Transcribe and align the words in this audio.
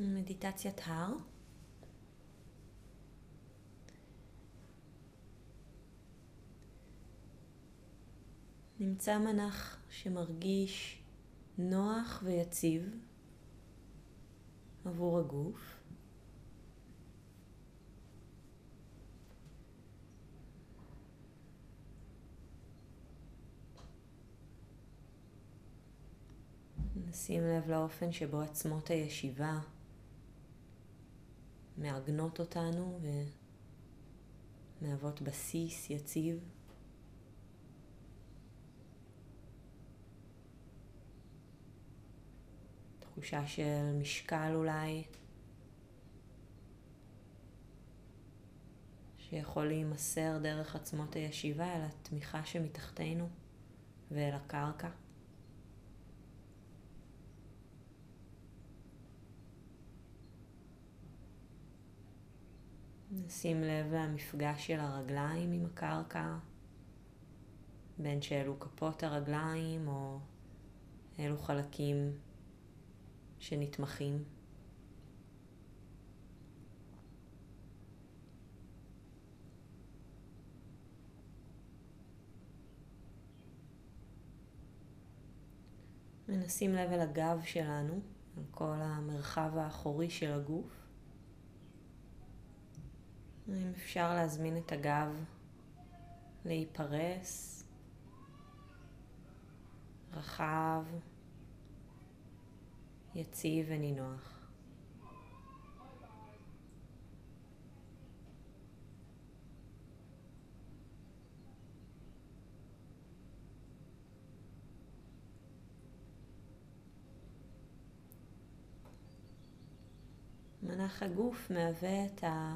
מדיטציית 0.00 0.80
הר. 0.84 1.12
נמצא 8.80 9.18
מנח 9.18 9.78
שמרגיש 9.90 11.02
נוח 11.58 12.22
ויציב 12.24 12.96
עבור 14.84 15.18
הגוף. 15.18 15.80
נשים 27.08 27.42
לב 27.42 27.70
לאופן 27.70 28.12
שבו 28.12 28.40
עצמות 28.40 28.90
הישיבה 28.90 29.58
מעגנות 31.80 32.40
אותנו 32.40 33.00
ומהוות 34.82 35.22
בסיס 35.22 35.90
יציב. 35.90 36.48
תחושה 43.00 43.46
של 43.46 43.98
משקל 44.00 44.52
אולי, 44.54 45.04
שיכול 49.18 49.66
להימסר 49.66 50.38
דרך 50.42 50.76
עצמות 50.76 51.16
הישיבה 51.16 51.76
אל 51.76 51.80
התמיכה 51.82 52.44
שמתחתנו 52.44 53.28
ואל 54.10 54.32
הקרקע. 54.34 54.88
נשים 63.26 63.62
לב 63.62 63.92
למפגש 63.92 64.66
של 64.66 64.80
הרגליים 64.80 65.52
עם 65.52 65.66
הקרקע, 65.66 66.36
בין 67.98 68.22
שאלו 68.22 68.60
כפות 68.60 69.02
הרגליים 69.02 69.88
או 69.88 70.18
אלו 71.18 71.38
חלקים 71.38 72.12
שנתמכים. 73.38 74.24
ונשים 86.28 86.74
לב 86.74 86.92
אל 86.92 87.00
הגב 87.00 87.40
שלנו, 87.44 88.00
על 88.36 88.42
כל 88.50 88.76
המרחב 88.80 89.56
האחורי 89.56 90.10
של 90.10 90.32
הגוף. 90.32 90.79
אם 93.50 93.72
אפשר 93.76 94.14
להזמין 94.14 94.56
את 94.56 94.72
הגב 94.72 95.24
להיפרס, 96.44 97.64
רחב, 100.12 100.82
יציב 103.14 103.66
ונינוח. 103.68 104.40
מנח 120.62 121.02
הגוף 121.02 121.50
מהווה 121.50 122.04
את 122.06 122.24
ה... 122.24 122.54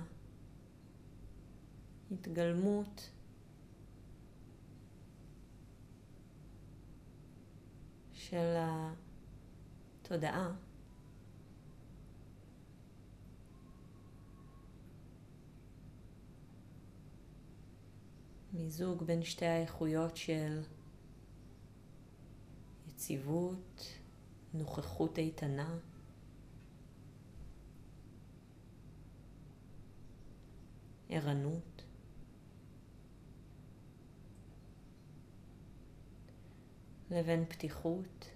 התגלמות. 2.14 3.10
של 8.12 8.56
התודעה. 10.02 10.52
מיזוג 18.52 19.02
בין 19.02 19.22
שתי 19.22 19.46
האיכויות 19.46 20.16
של 20.16 20.62
יציבות, 22.88 23.82
נוכחות 24.54 25.18
איתנה. 25.18 25.78
ערנות 31.08 31.84
לבין 37.10 37.44
פתיחות, 37.44 38.30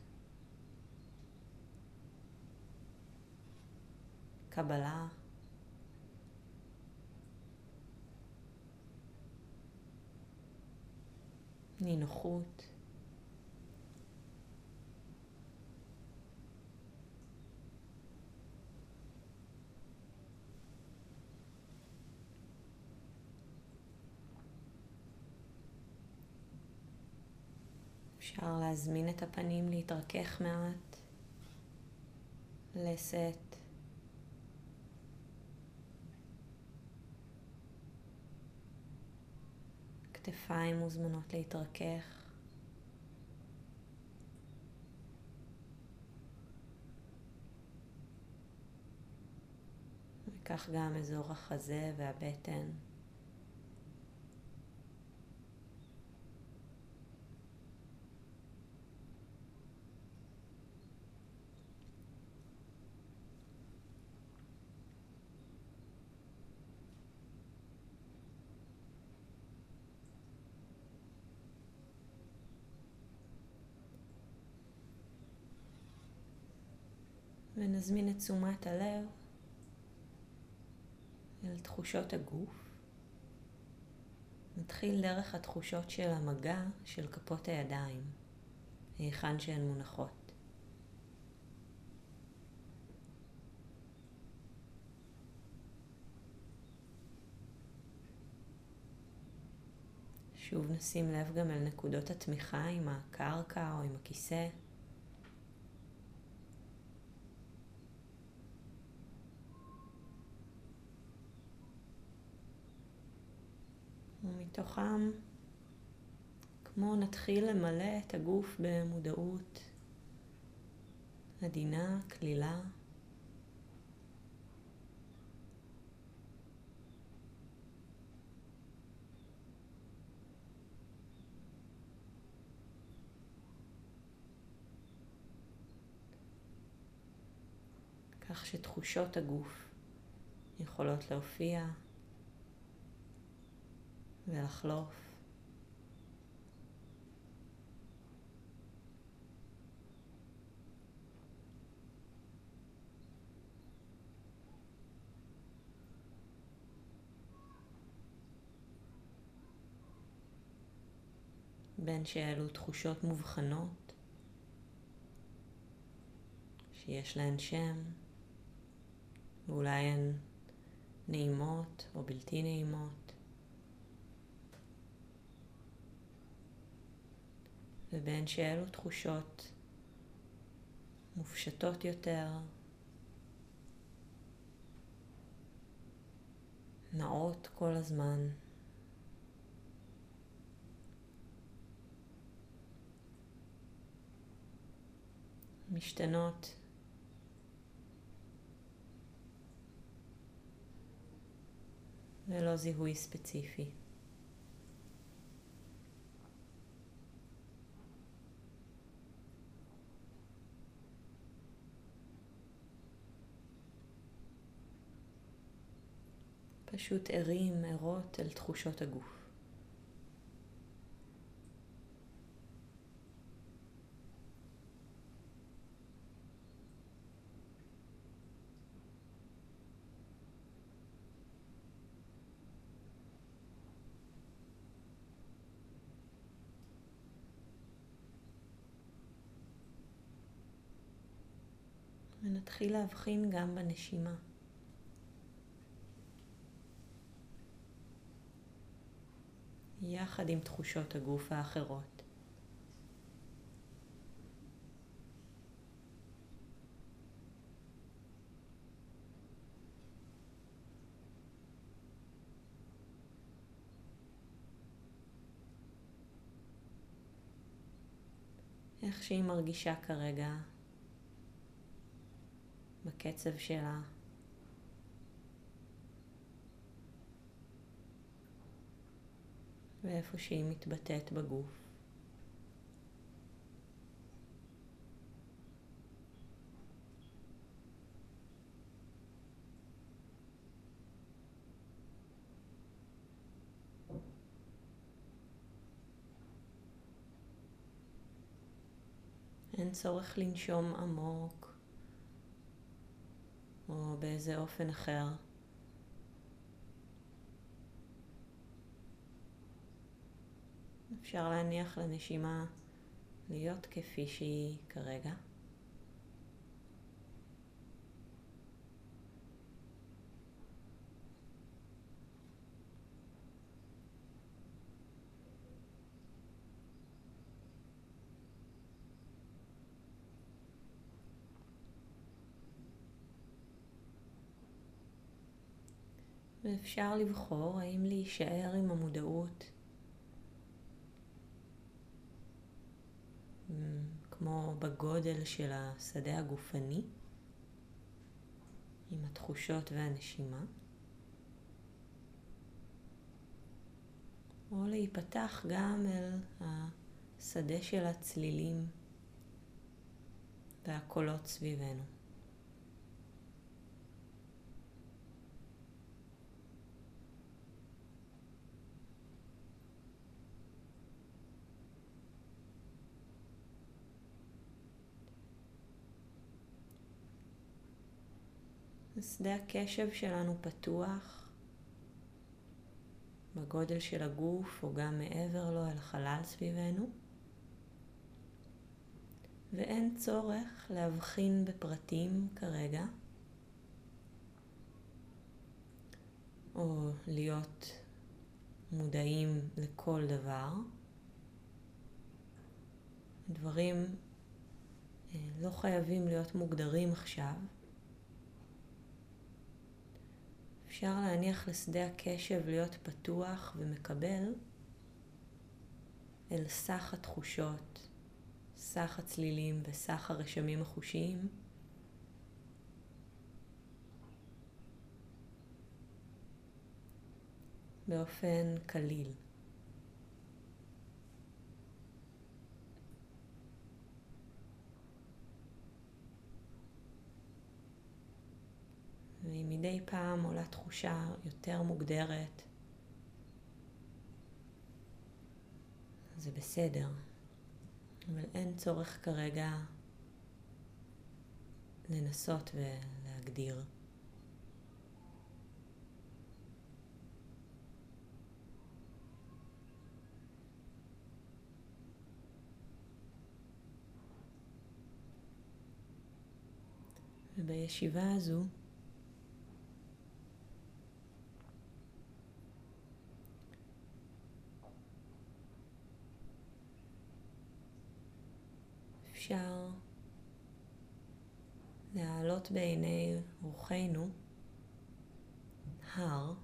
קבלה, 4.48 5.06
נינוחות. 11.80 12.78
אפשר 28.28 28.59
להזמין 28.61 29.09
את 29.09 29.22
הפנים 29.22 29.69
להתרכך 29.69 30.41
מעט, 30.41 30.97
לשאת. 32.75 33.56
כתפיים 40.15 40.78
מוזמנות 40.78 41.33
להתרכך. 41.33 42.25
וכך 50.28 50.71
גם 50.75 50.97
אזור 50.97 51.31
החזה 51.31 51.93
והבטן. 51.97 52.71
ונזמין 77.58 78.08
את 78.08 78.19
תשומת 78.19 78.66
הלב 78.66 79.06
אל 81.44 81.58
תחושות 81.58 82.12
הגוף. 82.12 82.69
נתחיל 84.56 85.00
דרך 85.00 85.34
התחושות 85.34 85.91
של 85.91 86.10
המגע 86.10 86.62
של 86.84 87.06
כפות 87.06 87.48
הידיים, 87.48 88.02
היכן 88.98 89.38
שהן 89.38 89.66
מונחות. 89.66 90.33
שוב 100.36 100.71
נשים 100.71 101.10
לב 101.10 101.34
גם 101.34 101.50
אל 101.50 101.65
נקודות 101.65 102.10
התמיכה 102.10 102.65
עם 102.65 102.88
הקרקע 102.88 103.72
או 103.72 103.80
עם 103.80 103.97
הכיסא. 104.00 104.48
ומתוכם, 114.59 115.10
כמו 116.65 116.97
נתחיל 116.97 117.51
למלא 117.51 117.99
את 118.07 118.15
הגוף 118.15 118.57
במודעות 118.60 119.60
עדינה, 121.43 122.01
כלילה. 122.19 122.60
כך 138.21 138.47
שתחושות 138.47 139.16
הגוף 139.16 139.69
יכולות 140.60 141.10
להופיע 141.10 141.66
ולחלוף. 144.28 145.09
בין 161.78 162.04
שאלו 162.04 162.48
תחושות 162.48 163.04
מובחנות, 163.04 163.92
שיש 166.72 167.16
להן 167.16 167.39
שם, 167.39 167.83
ואולי 169.48 169.71
הן 169.71 170.13
נעימות 171.09 171.89
או 171.95 172.03
בלתי 172.03 172.42
נעימות. 172.42 173.17
ובין 177.92 178.26
שאלו 178.26 178.66
תחושות 178.66 179.52
מופשטות 181.16 181.84
יותר, 181.84 182.28
נעות 186.92 187.48
כל 187.54 187.72
הזמן. 187.74 188.28
משתנות 195.72 196.54
ללא 202.28 202.56
זיהוי 202.56 202.94
ספציפי. 202.94 203.70
פשוט 216.78 217.10
ערים, 217.10 217.65
ערות 217.65 218.21
אל 218.21 218.28
תחושות 218.28 218.83
הגוף. 218.83 219.19
ונתחיל 242.22 242.72
להבחין 242.72 243.31
גם 243.31 243.54
בנשימה. 243.54 244.28
יחד 249.90 250.28
עם 250.28 250.40
תחושות 250.40 250.94
הגוף 250.94 251.32
האחרות. 251.32 252.02
איך 268.82 269.02
שהיא 269.02 269.23
מרגישה 269.23 269.75
כרגע 269.82 270.37
בקצב 272.85 273.38
שלה. 273.38 273.80
ואיפה 279.88 280.18
שהיא 280.18 280.44
מתבטאת 280.44 281.12
בגוף. 281.12 281.46
אין 299.58 299.70
צורך 299.73 300.18
לנשום 300.18 300.75
עמוק 300.75 301.54
או 303.68 303.96
באיזה 303.99 304.38
אופן 304.38 304.68
אחר. 304.68 305.08
אפשר 311.02 311.28
להניח 311.30 311.78
לנשימה 311.78 312.45
להיות 313.30 313.66
כפי 313.71 314.06
שהיא 314.06 314.56
כרגע. 314.68 315.12
ואפשר 336.45 336.97
לבחור 336.97 337.61
האם 337.61 337.85
להישאר 337.85 338.52
עם 338.54 338.71
המודעות 338.71 339.45
כמו 344.18 344.54
בגודל 344.59 345.25
של 345.25 345.50
השדה 345.52 346.19
הגופני 346.19 346.83
עם 348.90 349.04
התחושות 349.04 349.73
והנשימה 349.73 350.45
או 354.50 354.66
להיפתח 354.66 355.47
גם 355.49 355.87
אל 355.87 356.19
השדה 356.40 357.62
של 357.62 357.87
הצלילים 357.87 358.66
והקולות 360.66 361.26
סביבנו. 361.26 361.98
שדה 379.02 379.35
הקשב 379.35 379.93
שלנו 379.93 380.37
פתוח 380.40 381.28
בגודל 383.37 383.81
של 383.81 384.02
הגוף 384.02 384.62
או 384.62 384.75
גם 384.75 384.99
מעבר 384.99 385.50
לו 385.50 385.67
אל 385.71 385.76
החלל 385.76 386.21
סביבנו 386.25 386.90
ואין 389.52 389.97
צורך 389.97 390.67
להבחין 390.71 391.45
בפרטים 391.45 392.28
כרגע 392.37 392.85
או 396.55 396.90
להיות 397.07 397.73
מודעים 398.73 399.40
לכל 399.57 400.07
דבר. 400.07 400.52
דברים 403.31 403.76
אה, 405.14 405.19
לא 405.40 405.50
חייבים 405.50 406.07
להיות 406.07 406.35
מוגדרים 406.35 406.93
עכשיו. 406.93 407.35
אפשר 410.78 411.00
להניח 411.00 411.49
לשדה 411.49 411.87
הקשב 411.87 412.42
להיות 412.47 412.76
פתוח 412.82 413.56
ומקבל 413.58 414.35
אל 416.32 416.44
סך 416.49 416.94
התחושות, 416.94 417.88
סך 418.56 418.99
הצלילים 418.99 419.62
וסך 419.62 420.11
הרשמים 420.11 420.62
החושיים. 420.62 421.28
באופן 427.88 428.54
קליל. 428.66 429.12
מדי 439.25 439.81
פעם 439.85 440.23
עולה 440.25 440.45
תחושה 440.45 441.07
יותר 441.25 441.63
מוגדרת. 441.63 442.43
זה 446.19 446.31
בסדר, 446.31 446.89
אבל 448.13 448.25
אין 448.35 448.57
צורך 448.57 449.05
כרגע 449.05 449.53
לנסות 451.89 452.51
ולהגדיר. 452.55 453.63
ובישיבה 467.39 468.13
הזו 468.13 468.45
אפשר 479.19 479.69
להעלות 481.95 482.51
בעיני 482.51 483.17
רוחנו 483.43 484.09
הר, 485.95 486.35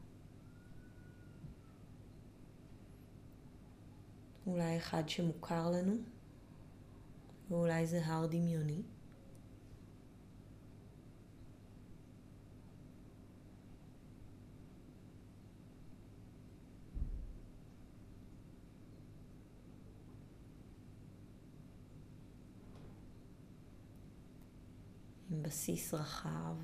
אולי 4.46 4.76
אחד 4.76 5.08
שמוכר 5.08 5.70
לנו, 5.70 5.96
ואולי 7.48 7.86
זה 7.86 8.06
הר 8.06 8.26
דמיוני. 8.26 8.82
עם 25.34 25.42
בסיס 25.42 25.94
רחב. 25.94 26.56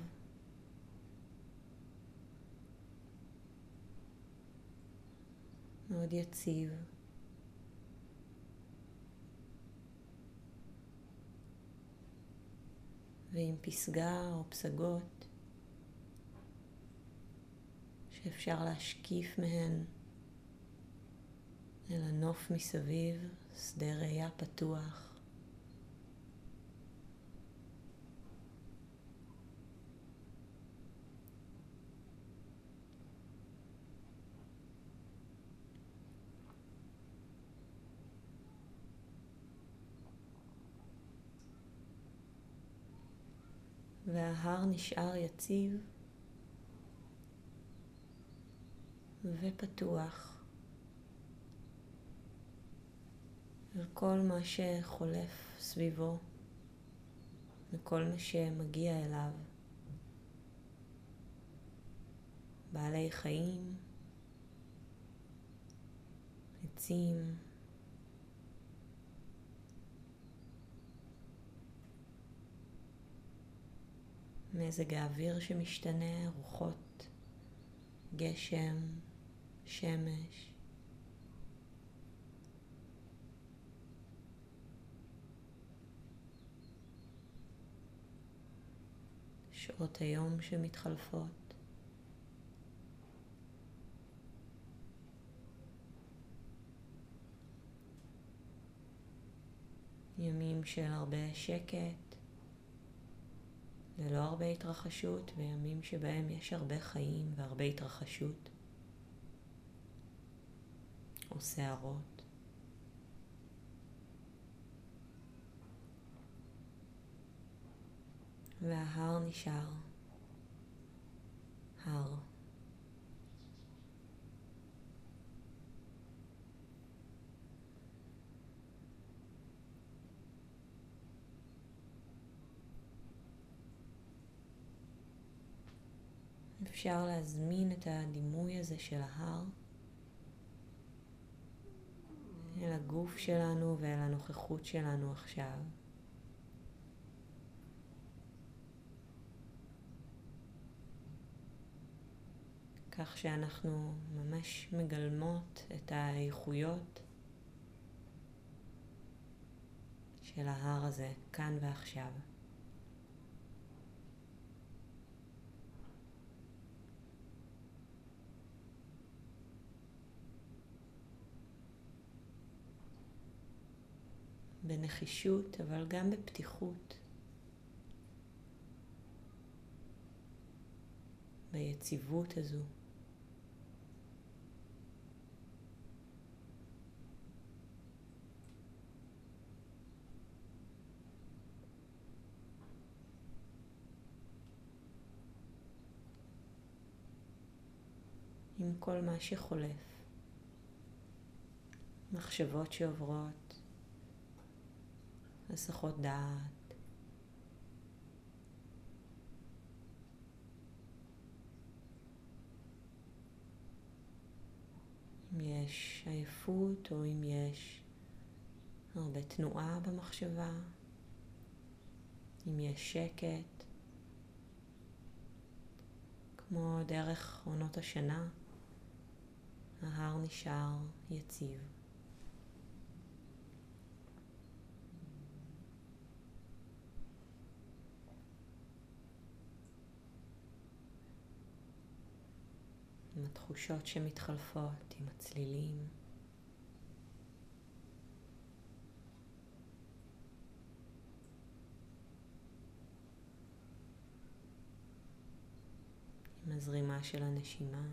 מאוד 5.89 6.13
יציב. 6.13 6.69
ועם 13.31 13.55
פסגה 13.61 14.29
או 14.31 14.43
פסגות 14.49 15.27
שאפשר 18.11 18.63
להשקיף 18.63 19.39
מהן 19.39 19.85
אל 21.91 22.01
הנוף 22.01 22.51
מסביב, 22.51 23.35
שדה 23.55 23.95
ראייה 23.95 24.29
פתוח. 24.37 25.10
וההר 44.13 44.65
נשאר 44.65 45.15
יציב 45.15 45.81
ופתוח 49.25 50.43
על 53.75 53.85
כל 53.93 54.19
מה 54.27 54.43
שחולף 54.43 55.55
סביבו 55.59 56.17
וכל 57.71 58.03
מה 58.03 58.17
שמגיע 58.17 59.05
אליו. 59.05 59.31
בעלי 62.73 63.11
חיים, 63.11 63.75
עצים, 66.63 67.35
מזג 74.53 74.93
האוויר 74.93 75.39
שמשתנה, 75.39 76.29
רוחות, 76.35 77.07
גשם, 78.15 78.77
שמש. 79.65 80.51
שעות 89.51 89.97
היום 90.01 90.41
שמתחלפות. 90.41 91.53
ימים 100.17 100.63
של 100.63 100.83
הרבה 100.83 101.33
שקט. 101.33 102.20
ללא 104.01 104.19
הרבה 104.19 104.45
התרחשות, 104.45 105.31
וימים 105.37 105.83
שבהם 105.83 106.29
יש 106.29 106.53
הרבה 106.53 106.79
חיים 106.79 107.33
והרבה 107.35 107.63
התרחשות, 107.63 108.49
או 111.31 111.41
שערות. 111.41 112.21
וההר 118.61 119.19
נשאר 119.19 119.69
הר. 121.85 122.15
אפשר 136.81 137.05
להזמין 137.05 137.71
את 137.71 137.87
הדימוי 137.87 138.59
הזה 138.59 138.79
של 138.79 139.01
ההר 139.01 139.43
אל 142.57 142.71
הגוף 142.71 143.17
שלנו 143.17 143.77
ואל 143.79 143.99
הנוכחות 143.99 144.65
שלנו 144.65 145.11
עכשיו. 145.11 145.59
כך 152.91 153.17
שאנחנו 153.17 153.95
ממש 154.15 154.69
מגלמות 154.73 155.65
את 155.75 155.91
האיכויות 155.91 157.01
של 160.21 160.47
ההר 160.47 160.85
הזה 160.85 161.13
כאן 161.33 161.57
ועכשיו. 161.61 162.11
בנחישות, 174.63 175.61
אבל 175.61 175.85
גם 175.87 176.09
בפתיחות. 176.09 176.97
ביציבות 181.51 182.37
הזו. 182.37 182.63
עם 198.59 198.75
כל 198.79 199.01
מה 199.01 199.19
שחולף. 199.19 199.91
מחשבות 202.13 202.73
שעוברות, 202.73 203.50
הסחות 205.53 206.01
דעת. 206.01 206.73
אם 215.33 215.41
יש 215.41 216.03
עייפות 216.07 216.91
או 216.91 217.05
אם 217.05 217.23
יש 217.23 217.81
הרבה 218.95 219.21
תנועה 219.21 219.79
במחשבה, 219.79 220.51
אם 222.47 222.59
יש 222.59 222.93
שקט, 222.93 223.63
כמו 226.37 226.79
דרך 226.85 227.41
עונות 227.45 227.77
השנה, 227.77 228.27
ההר 229.81 230.17
נשאר 230.17 230.77
יציב. 231.11 231.80
עם 243.21 243.27
התחושות 243.27 243.87
שמתחלפות, 243.87 244.95
עם 244.99 245.07
הצלילים. 245.07 245.87
עם 256.45 256.51
הזרימה 256.51 257.03
של 257.03 257.23
הנשימה. 257.23 257.87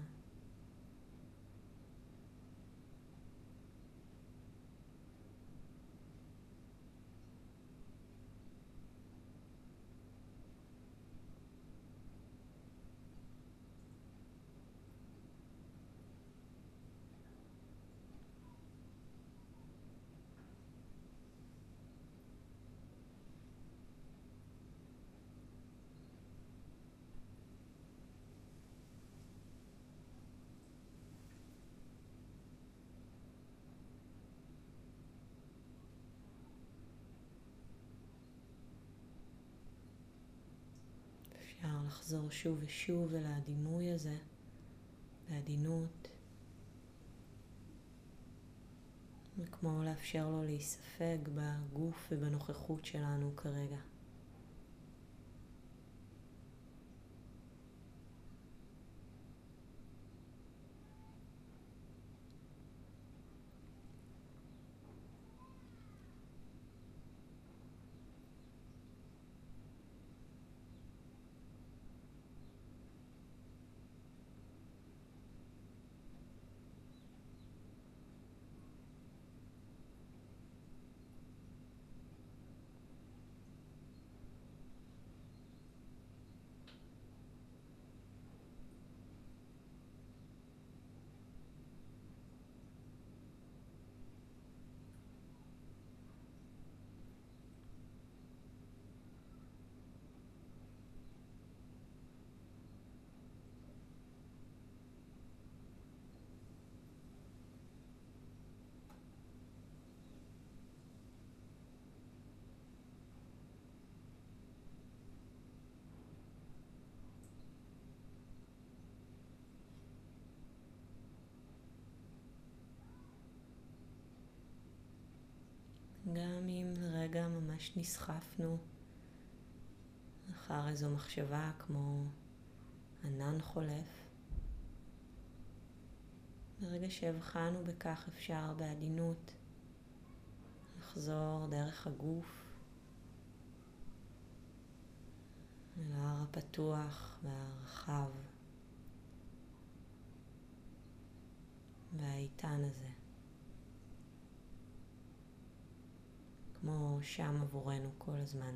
אפשר 41.58 41.77
לחזור 41.88 42.30
שוב 42.30 42.58
ושוב 42.64 43.14
אל 43.14 43.24
הדימוי 43.26 43.90
הזה 43.90 44.16
בעדינות, 45.30 46.08
וכמו 49.38 49.82
לאפשר 49.84 50.30
לו 50.30 50.44
להיספג 50.44 51.18
בגוף 51.34 52.08
ובנוכחות 52.12 52.84
שלנו 52.84 53.36
כרגע. 53.36 53.78
גם 126.12 126.48
אם 127.08 127.14
לרגע 127.14 127.28
ממש 127.28 127.76
נסחפנו 127.76 128.58
אחר 130.30 130.68
איזו 130.68 130.90
מחשבה 130.90 131.52
כמו 131.58 132.04
ענן 133.04 133.40
חולף. 133.40 134.04
ברגע 136.60 136.90
שהבחנו 136.90 137.64
בכך 137.64 138.08
אפשר 138.08 138.54
בעדינות 138.58 139.32
לחזור 140.78 141.46
דרך 141.50 141.86
הגוף 141.86 142.44
אל 145.78 145.92
ההר 145.92 146.22
הפתוח 146.22 147.18
והרחב 147.22 148.10
והאיתן 151.96 152.64
הזה. 152.64 152.97
כמו 156.60 156.98
שם 157.02 157.36
עבורנו 157.42 157.90
כל 157.98 158.16
הזמן. 158.16 158.54